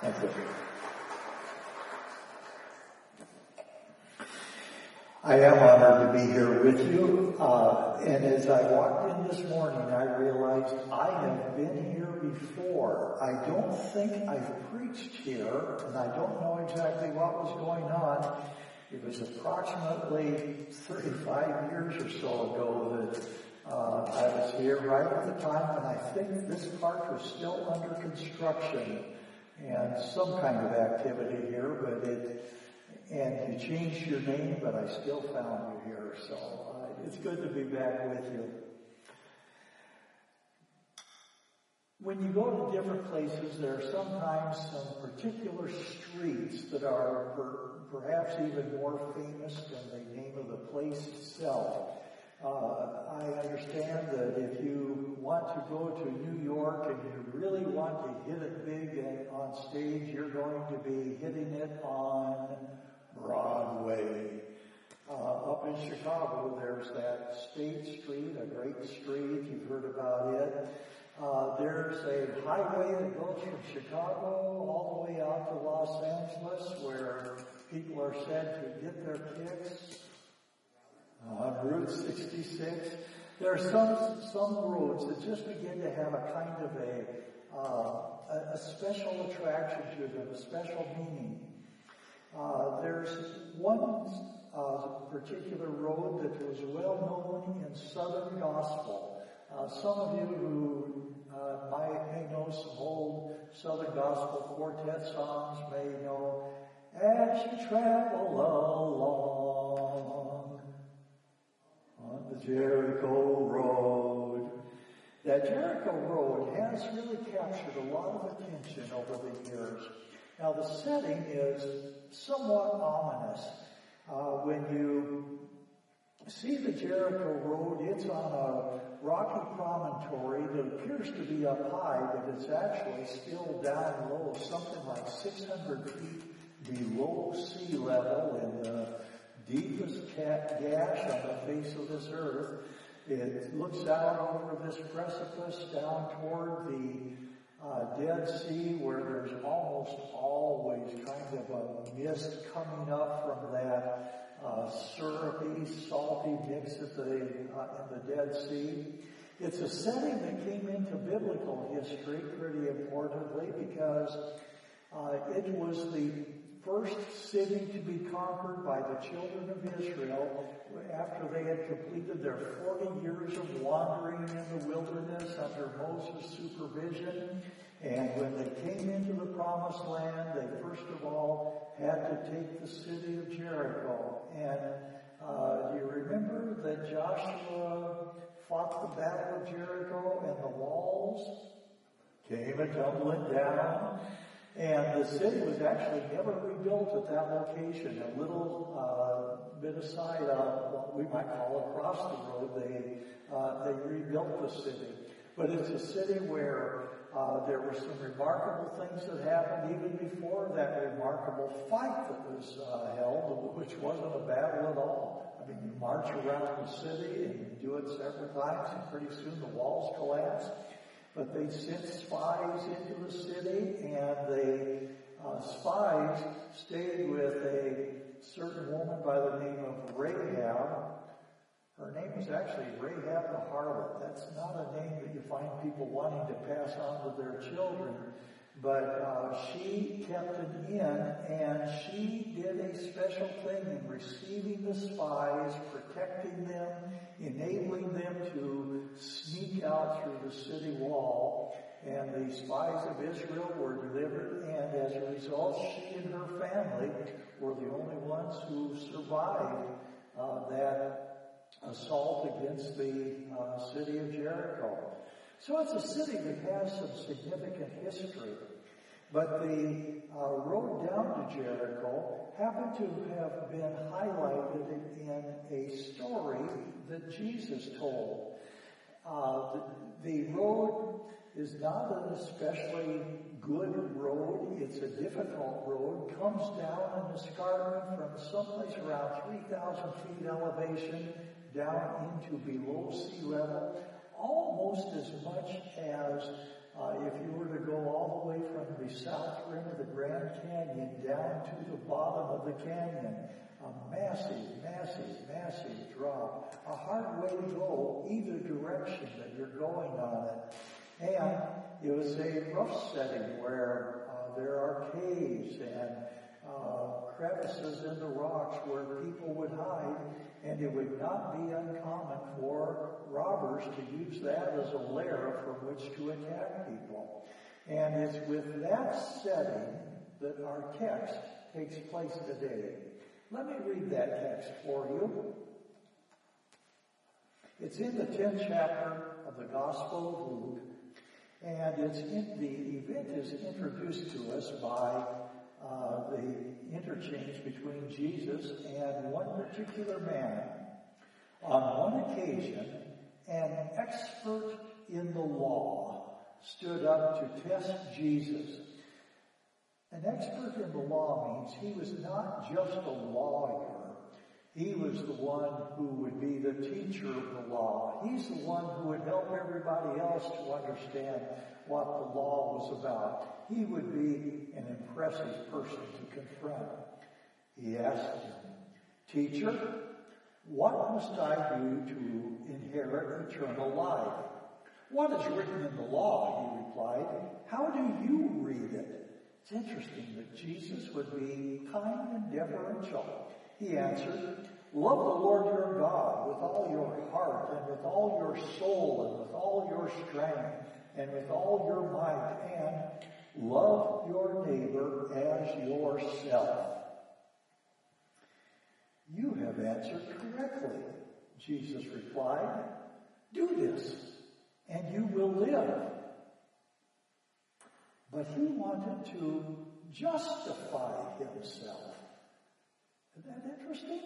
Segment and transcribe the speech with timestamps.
[0.00, 0.30] Thank you.
[5.22, 7.36] I am honored to be here with you.
[7.38, 13.18] Uh, and as I walked in this morning, I realized I have been here before.
[13.20, 18.42] I don't think I've preached here, and I don't know exactly what was going on.
[18.90, 25.26] It was approximately 35 years or so ago that uh, I was here right at
[25.26, 29.04] the time when I think this park was still under construction
[29.60, 32.40] and some kind of activity here, but it
[33.10, 36.16] and you changed your name, but I still found you here.
[36.28, 38.48] So uh, it's good to be back with you.
[42.02, 47.50] When you go to different places, there are sometimes some particular streets that are per,
[47.90, 52.09] perhaps even more famous than the name of the place itself.
[52.42, 57.66] Uh, I understand that if you want to go to New York and you really
[57.66, 62.48] want to hit it big on stage, you're going to be hitting it on
[63.14, 64.40] Broadway.
[65.10, 69.44] Uh, up in Chicago, there's that State Street, a great street.
[69.50, 70.66] You've heard about it.
[71.22, 76.72] Uh, there's a highway that goes from Chicago all the way out to Los Angeles
[76.82, 77.36] where
[77.70, 79.98] people are said to get their kicks.
[81.28, 82.88] On Route 66,
[83.40, 87.04] there are some, some roads that just begin to have a kind of a,
[87.56, 91.40] uh, a, a special attraction to them, a special meaning.
[92.36, 93.10] Uh, there's
[93.56, 93.80] one
[94.54, 99.22] uh, particular road that was well known in Southern Gospel.
[99.52, 105.58] Uh, some of you who uh, might may know some old Southern Gospel quartet songs
[105.72, 106.44] may know,
[107.00, 109.39] as you travel along
[115.46, 119.82] Jericho Road has really captured a lot of attention over the years.
[120.38, 121.62] Now the setting is
[122.10, 123.46] somewhat ominous.
[124.10, 125.38] Uh, when you
[126.26, 132.00] see the Jericho Road, it's on a rocky promontory that appears to be up high,
[132.12, 138.86] but it's actually still down low, something like 600 feet below sea level in the
[139.48, 142.66] deepest gash on the face of this earth.
[143.10, 147.10] It looks out over this precipice down toward the
[147.60, 154.36] uh, Dead Sea where there's almost always kind of a mist coming up from that
[154.46, 157.26] uh, syrupy, salty mix at the,
[157.56, 158.86] uh, in the Dead Sea.
[159.40, 164.16] It's a setting that came into biblical history pretty importantly because
[164.94, 166.12] uh, it was the
[166.64, 170.44] first city to be conquered by the children of Israel
[170.92, 177.42] after they had completed their 40 years of wandering in the wilderness under Moses' supervision.
[177.82, 182.60] And when they came into the promised land, they first of all had to take
[182.60, 184.20] the city of Jericho.
[184.36, 184.60] And
[185.26, 188.12] uh, you remember that Joshua
[188.48, 191.50] fought the battle of Jericho and the walls
[192.28, 193.98] came a tumbling down?
[194.60, 198.02] And the city was actually never rebuilt at that location.
[198.14, 202.84] A little uh, bit aside on what we might call across the road, they
[203.34, 204.92] uh, they rebuilt the city.
[205.34, 210.52] But it's a city where uh, there were some remarkable things that happened even before
[210.54, 215.24] that remarkable fight that was uh, held, which wasn't a battle at all.
[215.40, 219.08] I mean, you march around the city and you do it several times, and pretty
[219.08, 220.50] soon the walls collapse.
[221.14, 224.80] But they sent spies into the city, and the
[225.24, 226.22] uh, spies
[226.54, 230.86] stayed with a certain woman by the name of Rahab.
[231.78, 234.00] Her name was actually Rahab the harlot.
[234.00, 237.94] That's not a name that you find people wanting to pass on to their children.
[238.62, 240.82] But uh, she kept it in,
[241.26, 246.72] and she did a special thing in receiving the spies, protecting them,
[247.18, 251.54] enabling them to sneak out through the city wall.
[251.86, 256.90] And the spies of Israel were delivered, and as a result, she and her family
[257.38, 259.72] were the only ones who survived
[260.18, 261.00] uh, that
[261.62, 264.92] assault against the uh, city of Jericho.
[265.38, 268.36] So it's a city that has some significant history.
[269.12, 272.84] But the uh, road down to Jericho happened to
[273.18, 274.70] have been highlighted
[275.00, 276.48] in a story
[276.88, 278.36] that Jesus told.
[279.04, 279.58] Uh,
[280.04, 281.00] the, the road
[281.36, 283.00] is not an especially
[283.40, 284.58] good road.
[284.60, 286.14] It's a difficult road.
[286.20, 291.12] Comes down an escarpment from someplace around 3,000 feet elevation
[291.54, 293.80] down into below sea level,
[294.16, 296.30] almost as much as
[296.80, 299.84] uh, if you were to go all the way from the south rim of the
[299.92, 303.16] Grand Canyon down to the bottom of the canyon.
[303.62, 306.56] A massive, massive, massive drop.
[306.66, 311.12] A hard way to go either direction that you're going on it.
[311.14, 311.42] And
[311.84, 315.90] it was a rough setting where uh, there are caves and
[316.48, 319.96] uh, crevices in the rocks where people would hide,
[320.42, 325.39] and it would not be uncommon for robbers to use that as a lair
[325.96, 327.24] to attack people.
[327.68, 329.78] And it's with that setting
[330.20, 331.14] that our text
[331.54, 332.74] takes place today.
[333.30, 335.34] Let me read that text for you.
[337.60, 340.62] It's in the 10th chapter of the Gospel of Luke,
[341.42, 345.04] and it's in, the event is introduced to us by
[345.62, 350.42] uh, the interchange between Jesus and one particular man.
[351.42, 352.66] On one occasion,
[353.28, 354.58] an expert
[354.92, 358.60] in the law stood up to test Jesus.
[359.92, 363.80] An expert in the law means he was not just a lawyer.
[364.54, 368.02] He was the one who would be the teacher of the law.
[368.04, 371.22] He's the one who would help everybody else to understand
[371.66, 373.46] what the law was about.
[373.48, 376.68] He would be an impressive person to confront.
[377.56, 378.32] He asked him,
[379.12, 379.74] Teacher,
[380.44, 384.29] what must I do to inherit eternal life?
[384.90, 386.50] What is written in the law?
[386.52, 387.06] He replied.
[387.46, 389.10] How do you read it?
[389.42, 393.04] It's interesting that Jesus would be kind and deferential.
[393.58, 398.38] He answered, Love the Lord your God with all your heart and with all your
[398.58, 405.10] soul and with all your strength and with all your might and love your neighbor
[405.14, 406.66] as yourself.
[409.12, 410.82] You have answered correctly,
[411.38, 412.64] Jesus replied.
[413.32, 414.09] Do this
[414.70, 415.90] and you will live.
[418.12, 419.44] But he wanted to
[419.92, 421.94] justify himself.
[423.18, 424.00] Isn't that interesting?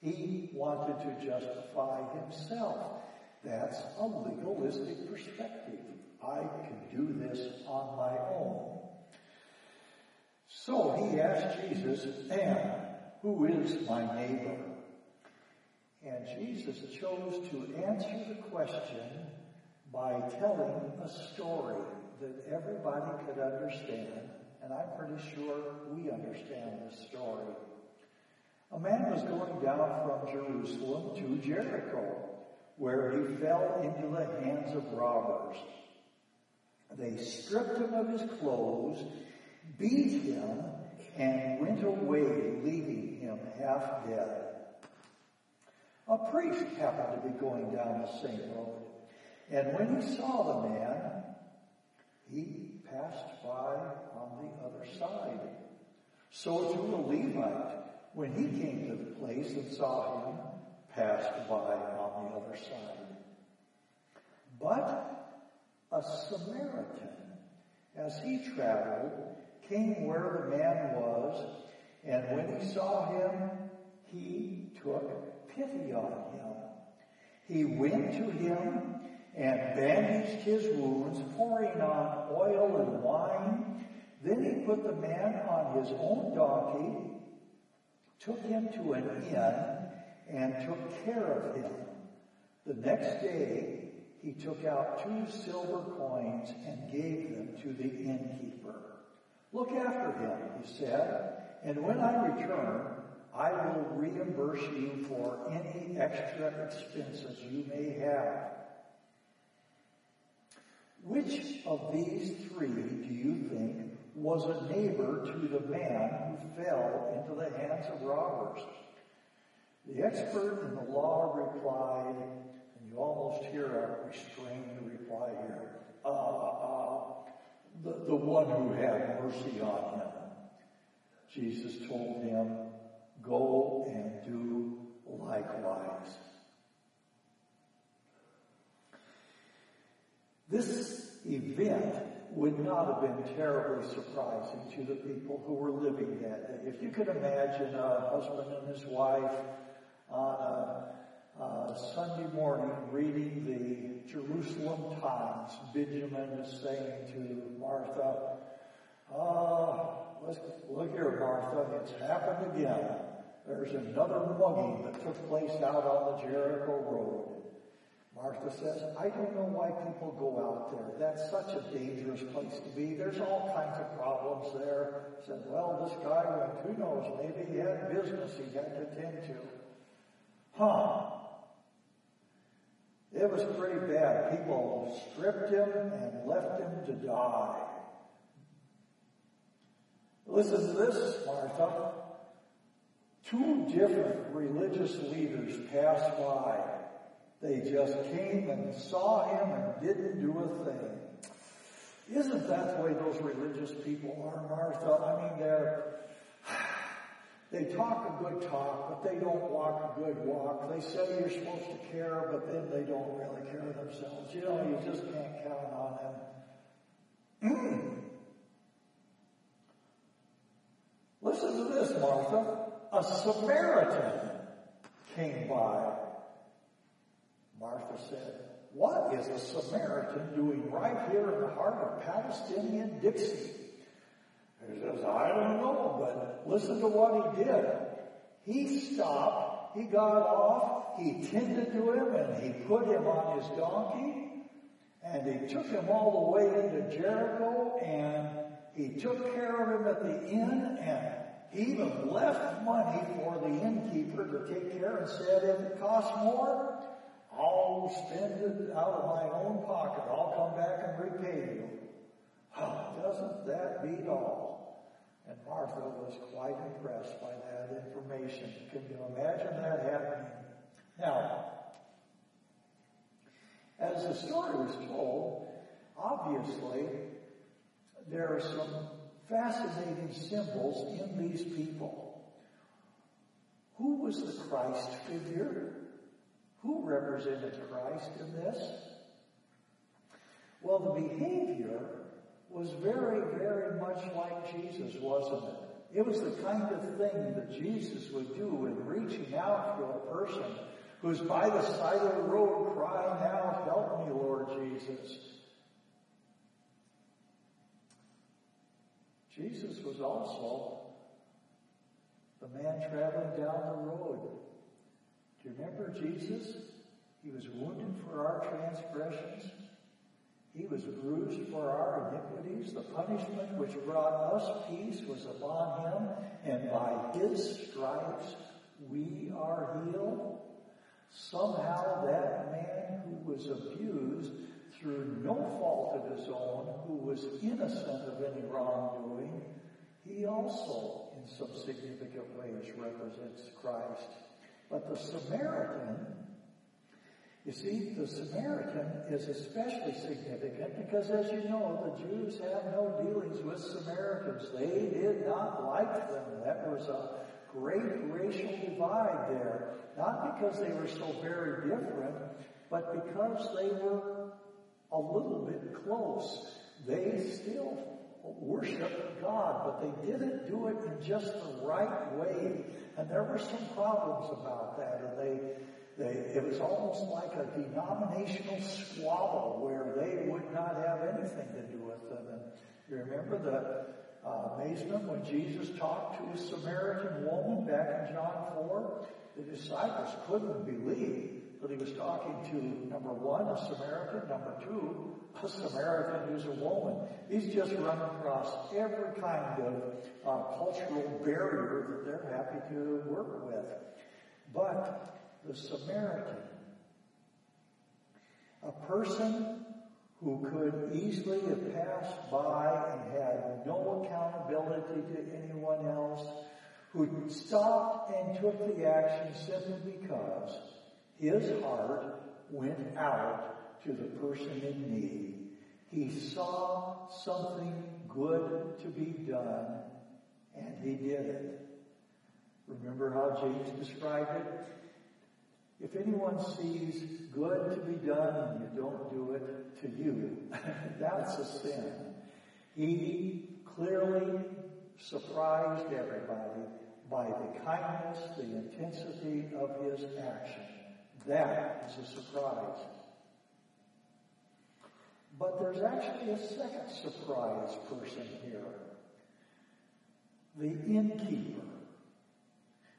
[0.00, 3.02] He wanted to justify himself.
[3.44, 5.80] That's a legalistic perspective.
[6.22, 8.80] I can do this on my own.
[10.48, 12.58] So he asked Jesus, and
[13.22, 14.56] who is my neighbor?
[16.06, 18.98] And Jesus chose to answer the question
[19.94, 21.76] by telling a story
[22.20, 24.28] that everybody could understand,
[24.62, 27.46] and I'm pretty sure we understand this story.
[28.72, 32.40] A man was going down from Jerusalem to Jericho,
[32.76, 35.58] where he fell into the hands of robbers.
[36.98, 39.00] They stripped him of his clothes,
[39.78, 40.64] beat him,
[41.16, 44.48] and went away, leaving him half dead.
[46.08, 48.83] A priest happened to be going down the same road.
[49.50, 51.22] And when he saw the man,
[52.30, 53.76] he passed by
[54.14, 55.40] on the other side.
[56.30, 60.38] So too the Levite, when he came to the place and saw him,
[60.94, 63.16] passed by on the other side.
[64.60, 65.14] But
[65.92, 67.08] a Samaritan,
[67.96, 69.36] as he traveled,
[69.68, 71.44] came where the man was,
[72.04, 73.50] and when he saw him,
[74.06, 76.54] he took pity on him.
[77.46, 78.94] He went to him
[79.36, 83.86] and bandaged his wounds, pouring on oil and wine.
[84.22, 87.10] Then he put the man on his own donkey,
[88.20, 89.74] took him to an inn,
[90.30, 91.72] and took care of him.
[92.66, 93.90] The next day,
[94.22, 98.80] he took out two silver coins and gave them to the innkeeper.
[99.52, 102.86] Look after him, he said, and when I return,
[103.34, 108.63] I will reimburse you for any extra expenses you may have.
[111.04, 117.28] Which of these three do you think was a neighbor to the man who fell
[117.28, 118.62] into the hands of robbers?
[119.86, 122.24] The expert in the law replied,
[122.80, 125.68] and you almost hear a restrained reply here,
[126.06, 127.00] uh,
[127.82, 130.08] the, the one who had mercy on him.
[131.34, 132.46] Jesus told him,
[133.20, 134.72] go and do
[135.06, 136.33] likewise.
[140.54, 141.96] This event
[142.30, 146.70] would not have been terribly surprising to the people who were living that day.
[146.70, 149.34] If you could imagine a husband and his wife
[150.08, 150.34] on
[151.40, 158.36] a, a Sunday morning reading the Jerusalem Times, Benjamin is saying to Martha,
[159.12, 160.04] Ah,
[160.70, 162.90] look here, Martha, it's happened again.
[163.44, 167.33] There's another mugging that took place out on the Jericho Road.
[168.14, 170.94] Martha says, I don't know why people go out there.
[170.98, 172.94] That's such a dangerous place to be.
[172.94, 175.06] There's all kinds of problems there.
[175.26, 179.26] Said, well, this guy went, who knows, maybe he had business he had to attend
[179.26, 179.34] to.
[180.52, 181.10] Huh.
[183.12, 184.30] It was pretty bad.
[184.30, 187.60] People stripped him and left him to die.
[190.26, 191.92] Listen to this, Martha.
[193.28, 196.58] Two different religious leaders passed by.
[197.44, 202.18] They just came and saw him and didn't do a thing.
[202.18, 205.04] Isn't that the way those religious people are, Martha?
[205.04, 206.06] I mean, they're,
[207.52, 210.74] they talk a good talk, but they don't walk a good walk.
[210.74, 214.34] They say you're supposed to care, but then they don't really care themselves.
[214.34, 215.98] You know, you just can't count on
[217.42, 217.90] them.
[221.20, 222.70] Listen to this, Martha.
[222.90, 224.30] A Samaritan
[225.14, 225.92] came by.
[227.60, 228.40] Martha said,
[228.72, 233.50] What is a Samaritan doing right here in the heart of Palestinian Dixie?
[234.72, 237.66] He says, I don't know, but listen to what he did.
[238.44, 243.48] He stopped, he got off, he tended to him, and he put him on his
[243.58, 244.28] donkey,
[245.02, 248.28] and he took him all the way into Jericho, and
[248.74, 251.14] he took care of him at the inn, and
[251.50, 256.12] he even left money for the innkeeper to take care and said, if it costs
[256.22, 256.73] more,
[257.38, 260.04] I'll spend it out of my own pocket.
[260.08, 261.68] I'll come back and repay you.
[262.56, 264.90] Oh, doesn't that beat all?
[265.28, 268.50] And Martha was quite impressed by that information.
[268.70, 270.26] Can you imagine that happening?
[270.98, 271.46] Now,
[273.80, 275.48] as the story was told,
[275.96, 276.86] obviously
[278.10, 278.86] there are some
[279.28, 282.22] fascinating symbols in these people.
[283.76, 285.83] Who was the Christ figure?
[286.64, 288.58] Who represented Christ in this?
[290.62, 291.78] Well, the behavior
[292.50, 295.98] was very, very much like Jesus, wasn't it?
[295.98, 300.14] It was the kind of thing that Jesus would do in reaching out to a
[300.14, 300.42] person
[301.02, 305.18] who's by the side of the road crying out, help me, Lord Jesus.
[309.36, 310.78] Jesus was also
[312.40, 314.30] the man traveling down the road.
[315.44, 316.56] You remember Jesus?
[317.22, 319.50] He was wounded for our transgressions.
[320.54, 322.72] He was bruised for our iniquities.
[322.72, 326.08] The punishment which brought us peace was upon him,
[326.44, 328.36] and by his stripes
[328.90, 330.38] we are healed.
[331.10, 334.32] Somehow that man who was abused
[334.80, 339.42] through no fault of his own, who was innocent of any wrongdoing,
[340.04, 344.23] he also, in some significant ways, represents Christ.
[344.74, 346.04] But the Samaritan,
[347.46, 352.92] you see, the Samaritan is especially significant because, as you know, the Jews have no
[353.00, 354.48] dealings with Samaritans.
[354.52, 356.24] They did not like them.
[356.44, 357.20] That was a
[357.52, 359.74] great racial divide there.
[359.96, 362.16] Not because they were so very different,
[362.68, 364.32] but because they were
[364.90, 366.48] a little bit close.
[366.84, 367.93] They still
[368.24, 372.64] worshiped God, but they didn't do it in just the right way.
[372.96, 375.00] And there were some problems about that.
[375.04, 375.40] And they,
[375.98, 381.62] they, it was almost like a denominational squabble where they would not have anything to
[381.72, 382.26] do with them.
[382.32, 382.40] And
[382.90, 388.52] you remember the uh, amazement when Jesus talked to a Samaritan woman back in John
[388.54, 389.06] 4?
[389.36, 395.14] The disciples couldn't believe but he was talking to, number one, a Samaritan, number two,
[395.42, 396.94] a Samaritan who's a woman.
[397.30, 399.94] He's just run across every kind of
[400.26, 403.64] uh, cultural barrier that they're happy to work with.
[404.52, 405.16] But
[405.48, 406.36] the Samaritan,
[408.62, 409.64] a person
[410.20, 416.26] who could easily have passed by and had no accountability to anyone else,
[416.92, 420.73] who stopped and took the action simply because
[421.20, 425.34] his heart went out to the person in need.
[425.90, 429.80] He saw something good to be done,
[430.56, 431.60] and he did it.
[432.66, 434.64] Remember how James described it?
[435.80, 437.02] If anyone sees
[437.32, 440.38] good to be done and you don't do it to you,
[440.98, 441.92] that's a sin.
[442.74, 444.40] He clearly
[444.98, 446.62] surprised everybody
[447.10, 450.83] by the kindness, the intensity of his action.
[451.26, 452.78] That is a surprise.
[455.38, 458.64] But there's actually a second surprise person here.
[460.56, 461.62] The innkeeper.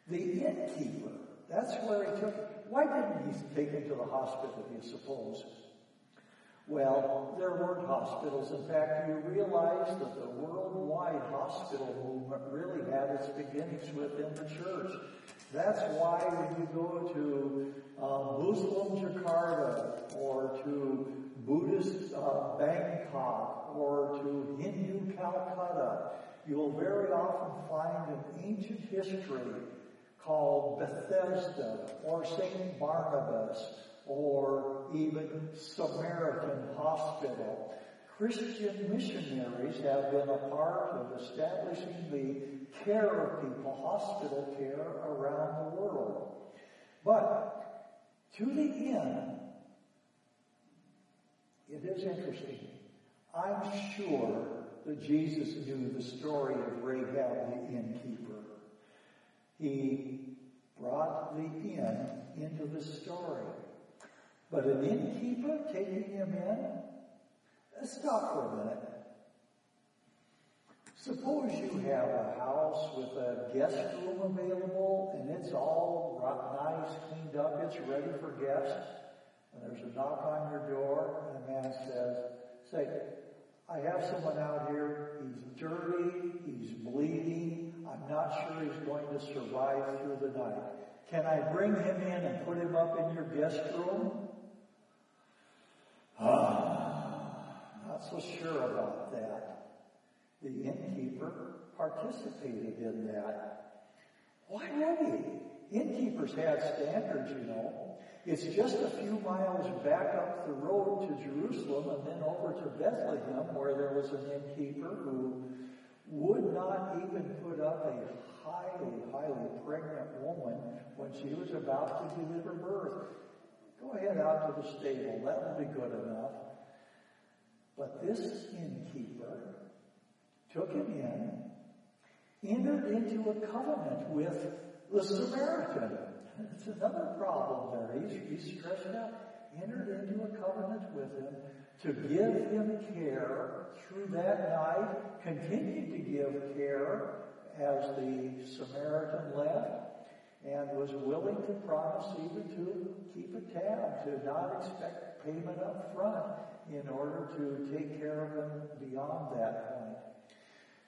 [0.08, 1.12] The innkeeper
[1.50, 5.46] That's where he took Why didn't he take him to the hospital, you suppose?
[6.68, 8.52] Well, there weren't hospitals.
[8.52, 14.50] In fact, you realize that the worldwide hospital movement really had its beginnings within the
[14.50, 14.92] church.
[15.54, 21.08] That's why when you go to uh, Muslim Jakarta or to
[21.46, 26.12] Buddhist uh, Bangkok or to Hindu Calcutta,
[26.48, 29.62] you'll very often find an ancient history
[30.24, 32.80] called Bethesda or St.
[32.80, 33.76] Barnabas
[34.08, 37.74] or even Samaritan Hospital.
[38.18, 45.66] Christian missionaries have been a part of establishing the care of people, hospital care around
[45.66, 46.32] the world.
[47.04, 47.92] But
[48.38, 49.40] to the end,
[51.70, 52.60] it is interesting.
[53.36, 54.48] I'm sure
[54.86, 58.40] that Jesus knew the story of Rahab the innkeeper.
[59.60, 60.38] He
[60.80, 62.08] brought the inn
[62.38, 63.44] into the story.
[64.52, 66.85] But an innkeeper taking him in?
[67.78, 68.82] Let's stop for a minute.
[70.96, 76.06] Suppose you have a house with a guest room available and it's all
[76.58, 78.90] nice, cleaned up, it's ready for guests,
[79.54, 82.18] and there's a knock on your door and a man says,
[82.72, 82.88] say,
[83.70, 89.20] I have someone out here, he's dirty, he's bleeding, I'm not sure he's going to
[89.20, 90.58] survive through the night.
[91.10, 94.28] Can I bring him in and put him up in your guest room?
[96.20, 96.45] Ah,
[97.96, 99.80] not so sure about that.
[100.44, 101.32] The innkeeper
[101.78, 103.94] participated in that.
[104.50, 105.08] Why would
[105.72, 105.78] he?
[105.78, 107.96] Innkeepers had standards, you know.
[108.26, 112.68] It's just a few miles back up the road to Jerusalem and then over to
[112.78, 115.44] Bethlehem where there was an innkeeper who
[116.08, 120.60] would not even put up a highly, highly pregnant woman
[120.98, 123.08] when she was about to deliver birth.
[123.82, 125.22] Go ahead out to the stable.
[125.24, 126.55] That will be good enough.
[127.78, 129.38] But this innkeeper
[130.54, 134.54] took him in, entered into a covenant with
[134.94, 135.98] the Samaritan.
[136.56, 138.10] It's another problem there.
[138.30, 139.12] He's stressed out.
[139.62, 141.34] Entered into a covenant with him
[141.82, 147.16] to give him care through that night, continued to give care
[147.58, 149.95] as the Samaritan left,
[150.46, 155.94] and was willing to promise even to keep a tab, to not expect payment up
[155.96, 156.26] front
[156.72, 159.98] in order to take care of them beyond that point.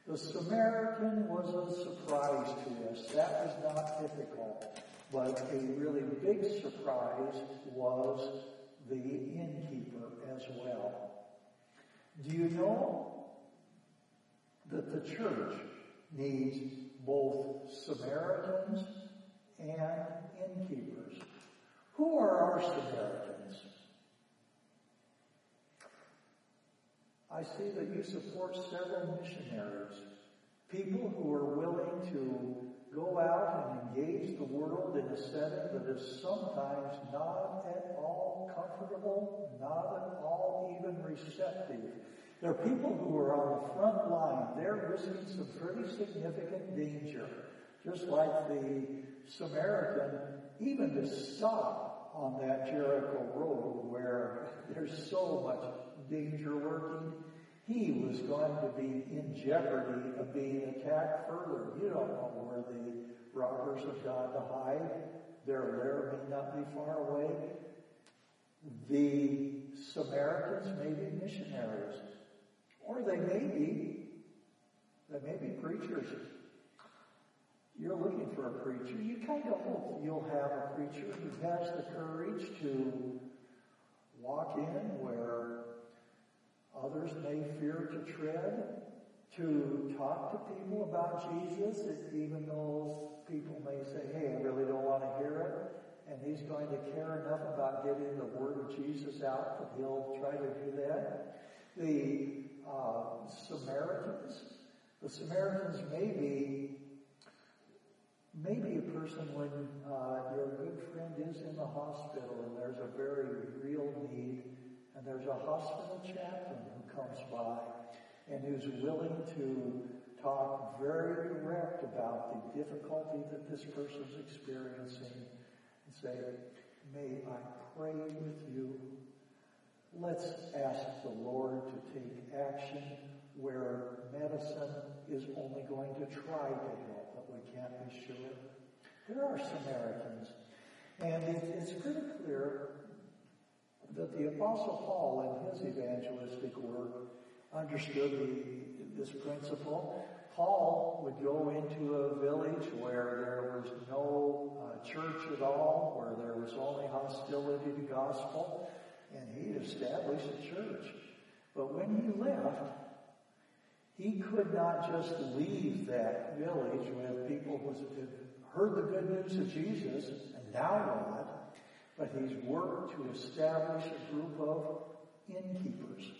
[0.07, 3.11] The Samaritan was a surprise to us.
[3.13, 4.63] That was not typical.
[5.11, 7.41] But a really big surprise
[7.73, 8.43] was
[8.89, 11.11] the innkeeper as well.
[12.27, 13.25] Do you know
[14.71, 15.55] that the church
[16.15, 16.57] needs
[17.05, 18.83] both Samaritans
[19.59, 19.71] and
[20.37, 21.19] innkeepers.
[21.93, 23.57] Who are our Samaritans?
[27.31, 29.95] I see that you support several missionaries,
[30.71, 35.95] people who are willing to go out and engage the world in a setting that
[35.95, 41.91] is sometimes not at all comfortable, not at all even receptive.
[42.41, 44.57] There are people who are on the front line.
[44.57, 47.27] They're risking some pretty significant danger.
[47.83, 48.85] Just like the
[49.31, 50.19] Samaritan,
[50.59, 54.37] even to stop on that Jericho road where
[54.73, 55.65] there's so much
[56.09, 57.11] danger lurking,
[57.65, 61.73] he was going to be in jeopardy of being attacked further.
[61.81, 62.93] You don't know where the
[63.33, 65.03] robbers have gone to hide.
[65.45, 67.35] They're there, may not be far away.
[68.89, 69.37] The
[69.93, 71.93] Samaritans may be missionaries,
[72.85, 73.91] or they may be,
[75.09, 76.07] they may be preachers
[77.79, 81.69] you're looking for a preacher, you kind of hope you'll have a preacher who has
[81.75, 83.19] the courage to
[84.19, 85.65] walk in where
[86.75, 88.81] others may fear to tread,
[89.35, 91.81] to talk to people about Jesus,
[92.13, 96.11] even though people may say, hey, I really don't want to hear it.
[96.11, 100.17] And he's going to care enough about getting the word of Jesus out that he'll
[100.21, 101.41] try to do that.
[101.75, 104.41] The uh, Samaritans,
[105.03, 106.77] the Samaritans may be
[108.43, 109.49] maybe a person when
[109.89, 114.37] uh, your good friend is in the hospital and there's a very real need
[114.95, 117.59] and there's a hospital chaplain who comes by
[118.29, 119.73] and who's willing to
[120.21, 125.25] talk very direct about the difficulty that this person's experiencing
[125.85, 126.21] and say,
[126.93, 127.37] may I
[127.75, 128.77] pray with you?
[129.93, 132.81] Let's ask the Lord to take action
[133.33, 133.79] where
[134.11, 134.75] medicine
[135.07, 137.06] is only going to try to help
[137.53, 138.15] can't be sure.
[139.09, 140.29] There are Samaritans.
[140.99, 142.69] And it, it's pretty clear
[143.95, 147.07] that the Apostle Paul in his evangelistic work
[147.53, 150.05] understood the, this principle.
[150.35, 156.25] Paul would go into a village where there was no uh, church at all, where
[156.25, 158.69] there was only hostility to gospel,
[159.15, 160.85] and he'd establish a church.
[161.55, 162.86] But when he left,
[163.97, 167.57] he could not just leave that village with people
[168.57, 171.53] heard the good news of Jesus and now what,
[171.97, 174.81] but he's worked to establish a group of
[175.29, 176.11] innkeepers.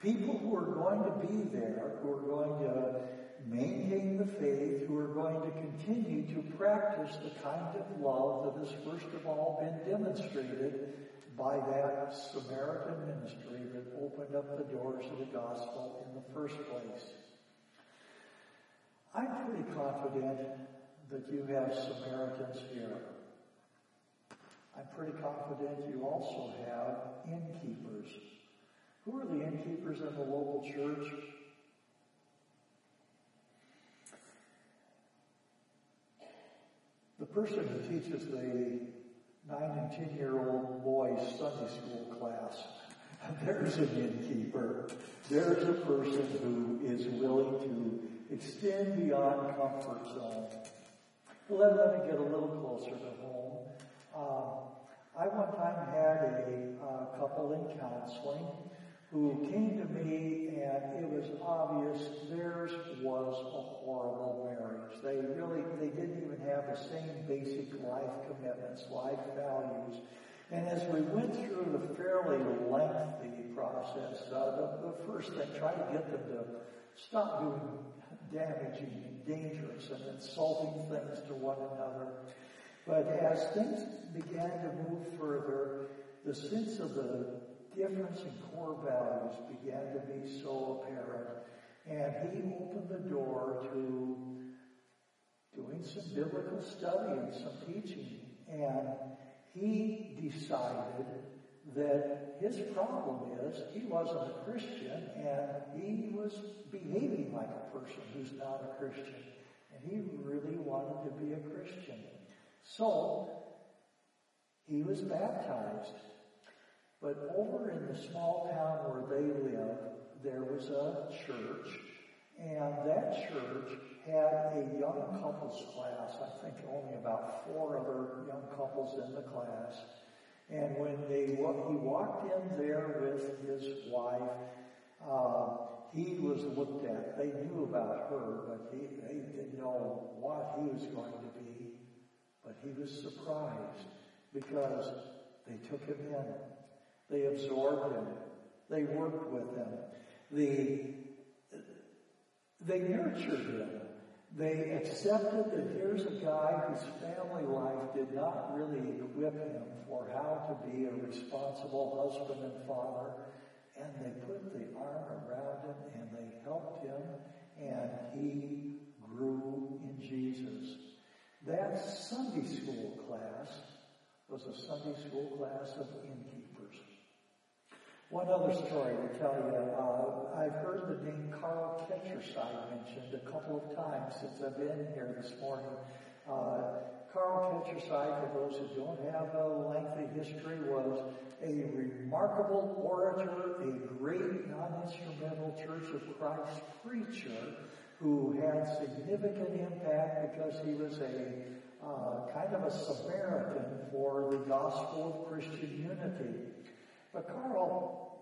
[0.00, 3.00] People who are going to be there, who are going to
[3.48, 8.64] maintain the faith, who are going to continue to practice the kind of love that
[8.64, 10.94] has first of all been demonstrated
[11.36, 16.56] by that Samaritan ministry that opened up the doors of the gospel in the first
[16.70, 17.04] place.
[19.14, 20.40] I'm pretty confident
[21.10, 23.00] that you have Samaritans here.
[24.76, 26.96] I'm pretty confident you also have
[27.26, 28.08] innkeepers.
[29.04, 31.06] Who are the innkeepers in the local church?
[37.18, 38.95] The person who teaches the
[39.48, 42.64] nine and ten year old boys Sunday school class.
[43.44, 44.88] There's an innkeeper.
[45.30, 50.46] There's a person who is willing to extend beyond comfort zone.
[51.48, 53.66] Let, let me get a little closer to home.
[54.14, 58.46] Uh, I one time had a uh, couple in counseling
[59.16, 64.92] who came to me and it was obvious theirs was a horrible marriage.
[65.02, 70.02] They really, they didn't even have the same basic life commitments, life values.
[70.50, 75.72] And as we went through the fairly lengthy process, uh, the, the first thing, try
[75.72, 76.44] to get them to
[76.94, 77.78] stop doing
[78.32, 82.12] damaging and dangerous and insulting things to one another.
[82.86, 83.80] But as things
[84.12, 85.88] began to move further,
[86.26, 91.28] the sense of the difference in core values began to be so apparent.
[91.88, 94.26] And he opened the door to
[95.54, 98.20] doing some biblical study and some teaching.
[98.50, 98.88] And
[99.54, 101.06] he decided
[101.74, 106.32] that his problem is he wasn't a Christian and he was
[106.70, 109.22] behaving like a person who's not a Christian.
[109.72, 112.00] And he really wanted to be a Christian.
[112.62, 113.30] So,
[114.66, 115.94] he was baptized.
[117.02, 119.78] But over in the small town where they live,
[120.24, 121.68] there was a church,
[122.40, 126.16] and that church had a young couples class.
[126.22, 129.76] I think only about four other young couples in the class.
[130.48, 134.22] And when they he walked in there with his wife,
[135.04, 137.18] uh, he was looked at.
[137.18, 141.72] They knew about her, but he, they didn't know what he was going to be.
[142.44, 143.86] But he was surprised
[144.32, 144.92] because
[145.46, 146.55] they took him in.
[147.10, 148.06] They absorbed him.
[148.68, 149.68] They worked with him.
[150.32, 150.80] The,
[152.60, 153.70] they nurtured him.
[154.36, 160.06] They accepted that here's a guy whose family life did not really equip him for
[160.12, 163.12] how to be a responsible husband and father.
[163.80, 167.02] And they put the arm around him and they helped him
[167.58, 170.76] and he grew in Jesus.
[171.46, 173.54] That Sunday school class
[174.28, 176.35] was a Sunday school class of innkeepers.
[178.08, 179.50] One other story to tell you.
[179.50, 184.86] Uh, I've heard the name Carl Ketcherside mentioned a couple of times since I've been
[184.94, 185.66] here this morning.
[186.30, 191.02] Uh, Carl Ketcherside, for those who don't have a lengthy history, was
[191.42, 197.56] a remarkable orator, a great non-instrumental Church of Christ preacher
[197.98, 201.42] who had significant impact because he was a
[201.84, 206.55] uh, kind of a Samaritan for the gospel of Christian unity.
[207.16, 208.18] But Carl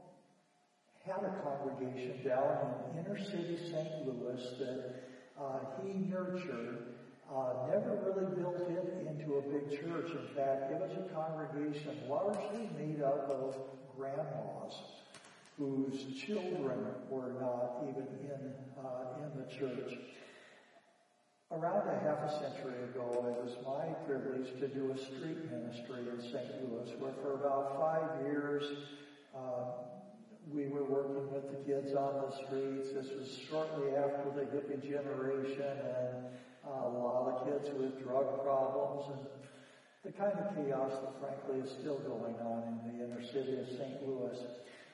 [1.04, 4.06] had a congregation down in inner city St.
[4.06, 6.94] Louis that uh, he nurtured,
[7.28, 10.12] uh, never really built it into a big church.
[10.12, 13.56] In fact, it was a congregation largely made up of
[13.96, 14.74] grandmas
[15.58, 19.98] whose children were not even in, uh, in the church.
[21.52, 26.00] Around a half a century ago, it was my privilege to do a street ministry
[26.08, 26.50] in St.
[26.64, 28.64] Louis, where for about five years
[29.36, 29.68] uh,
[30.48, 32.92] we were working with the kids on the streets.
[32.96, 36.16] This was shortly after the hippie generation and
[36.64, 39.20] uh, a lot of kids with drug problems and
[40.02, 43.68] the kind of chaos that frankly is still going on in the inner city of
[43.68, 44.00] St.
[44.00, 44.36] Louis.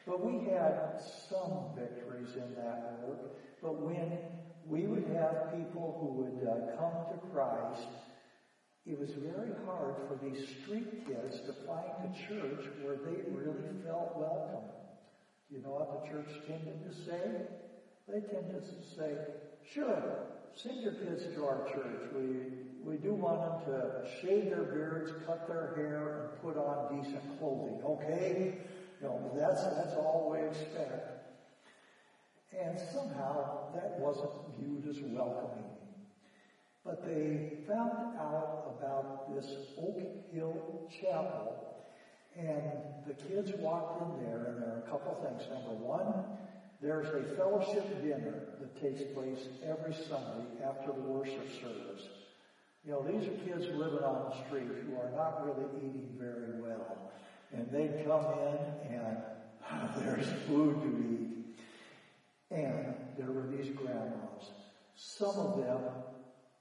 [0.06, 0.74] But we had
[1.30, 3.22] some victories in that work.
[3.62, 4.18] But when
[4.68, 7.88] we would have people who would uh, come to Christ
[8.86, 13.76] it was very hard for these street kids to find a church where they really
[13.84, 14.70] felt welcome.
[15.50, 17.46] You know what the church tended to say?
[18.08, 19.14] They tended to say,
[19.72, 22.10] sure, send your kids to our church.
[22.16, 26.98] We, we do want them to shave their beards, cut their hair, and put on
[26.98, 27.80] decent clothing.
[27.84, 28.58] Okay?
[29.36, 31.19] That's, that's all we expect.
[32.58, 35.64] And somehow that wasn't viewed as welcoming.
[36.84, 39.46] But they found out about this
[39.78, 40.00] Oak
[40.32, 41.76] Hill Chapel,
[42.36, 42.62] and
[43.06, 45.42] the kids walked in there, and there are a couple things.
[45.52, 46.24] Number one,
[46.80, 52.08] there's a fellowship dinner that takes place every Sunday after the worship service.
[52.84, 56.58] You know, these are kids living on the street who are not really eating very
[56.62, 57.10] well.
[57.52, 59.18] And they'd come in and
[59.98, 61.29] there's food to eat.
[62.50, 64.50] And there were these grandmas.
[64.96, 65.80] Some of them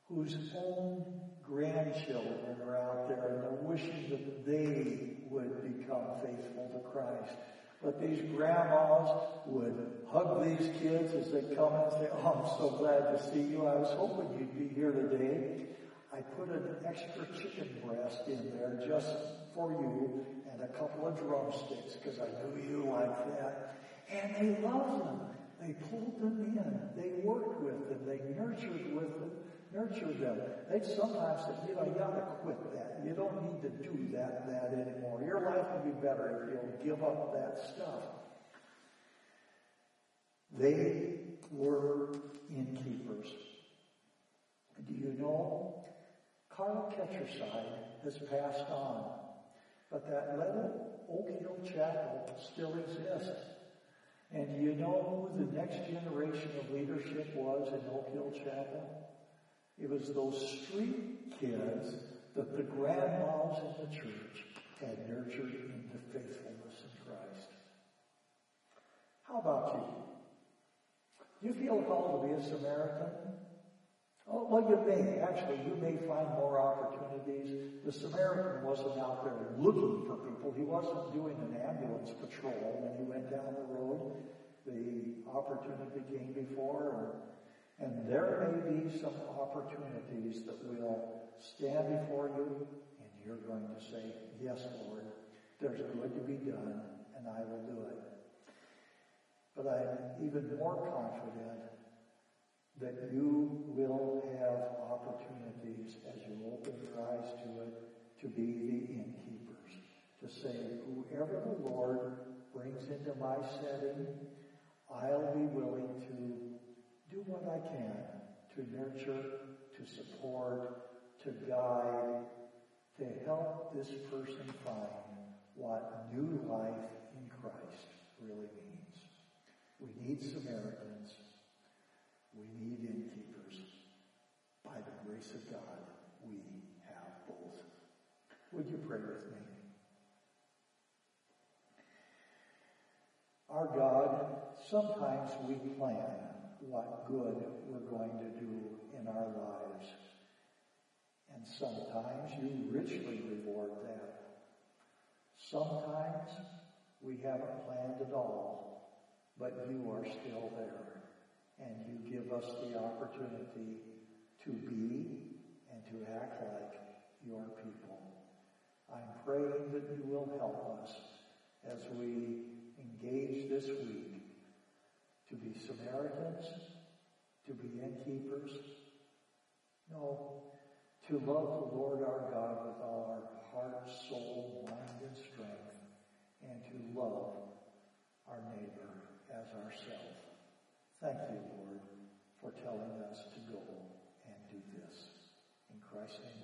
[0.08, 6.90] whose own grandchildren are out there and they're wishing that they would become faithful to
[6.92, 7.34] Christ.
[7.82, 9.10] But these grandmas
[9.46, 13.42] would hug these kids as they come and say, Oh, I'm so glad to see
[13.42, 13.66] you.
[13.66, 15.68] I was hoping you'd be here today.
[16.14, 19.16] I put an extra chicken breast in there just
[19.56, 23.78] for you and a couple of drumsticks because I knew you like that.
[24.10, 25.20] And they loved them.
[25.62, 26.80] They pulled them in.
[26.96, 28.00] They worked with them.
[28.06, 29.32] They nurtured with them
[29.72, 30.38] Nurtured them.
[30.68, 33.06] They sometimes said, you know, you got to quit that.
[33.06, 35.22] You don't need to do that, that anymore.
[35.22, 38.02] Your life will be better if you'll give up that stuff.
[40.58, 41.10] They
[41.52, 42.08] were
[42.50, 43.28] innkeepers.
[44.88, 45.76] Do you know?
[46.50, 49.04] Carl Ketcherside has passed on,
[49.92, 53.59] but that little Oak Hill Chapel still exists.
[54.32, 58.94] And you know who the next generation of leadership was in Oak Hill Chapel?
[59.82, 61.08] It was those street
[61.40, 61.98] kids
[62.36, 64.46] that the grandmas in the church
[64.80, 67.50] had nurtured into faithfulness in Christ.
[69.24, 69.86] How about you?
[71.42, 73.39] Do you feel called to be a Samaritan?
[74.32, 75.18] Well, you may.
[75.20, 77.50] Actually, you may find more opportunities.
[77.84, 80.52] The Samaritan wasn't out there looking for people.
[80.52, 84.02] He wasn't doing an ambulance patrol when he went down the road.
[84.66, 87.10] The opportunity came before,
[87.80, 91.02] and there may be some opportunities that will
[91.40, 92.54] stand before you
[93.00, 95.06] and you're going to say, yes, Lord,
[95.60, 96.76] there's good to be done
[97.16, 97.98] and I will do it.
[99.56, 101.64] But I'm even more confident
[102.82, 107.76] that you will have opportunities as you open your eyes to it
[108.22, 109.72] to be the innkeepers.
[110.24, 112.00] To say, whoever the Lord
[112.54, 114.08] brings into my setting,
[114.90, 118.10] I'll be willing to do what I can
[118.56, 119.24] to nurture,
[119.78, 122.24] to support, to guide,
[122.98, 125.20] to help this person find
[125.56, 128.96] what new life in Christ really means.
[129.80, 131.29] We need Samaritans.
[132.40, 133.60] We need innkeepers.
[134.64, 135.80] By the grace of God,
[136.24, 136.38] we
[136.88, 137.60] have both.
[138.54, 139.38] Would you pray with me?
[143.50, 144.38] Our God,
[144.70, 146.06] sometimes we plan
[146.60, 149.88] what good we're going to do in our lives.
[151.34, 154.20] And sometimes you richly reward that.
[155.38, 156.32] Sometimes
[157.02, 158.94] we haven't planned at all,
[159.40, 160.99] but you are still there.
[161.60, 163.84] And you give us the opportunity
[164.46, 165.20] to be
[165.72, 166.74] and to act like
[167.26, 168.00] your people.
[168.90, 170.90] I'm praying that you will help us
[171.68, 172.48] as we
[172.80, 174.24] engage this week
[175.30, 176.46] to be Samaritans,
[177.46, 178.50] to be innkeepers.
[179.92, 180.44] No,
[181.08, 185.74] to love the Lord our God with all our heart, soul, mind, and strength,
[186.44, 187.34] and to love
[188.28, 188.94] our neighbor
[189.30, 190.29] as ourselves.
[191.02, 191.82] Thank you, Lord,
[192.40, 193.64] for telling us to go
[194.26, 195.10] and do this.
[195.70, 196.42] In Christ's name.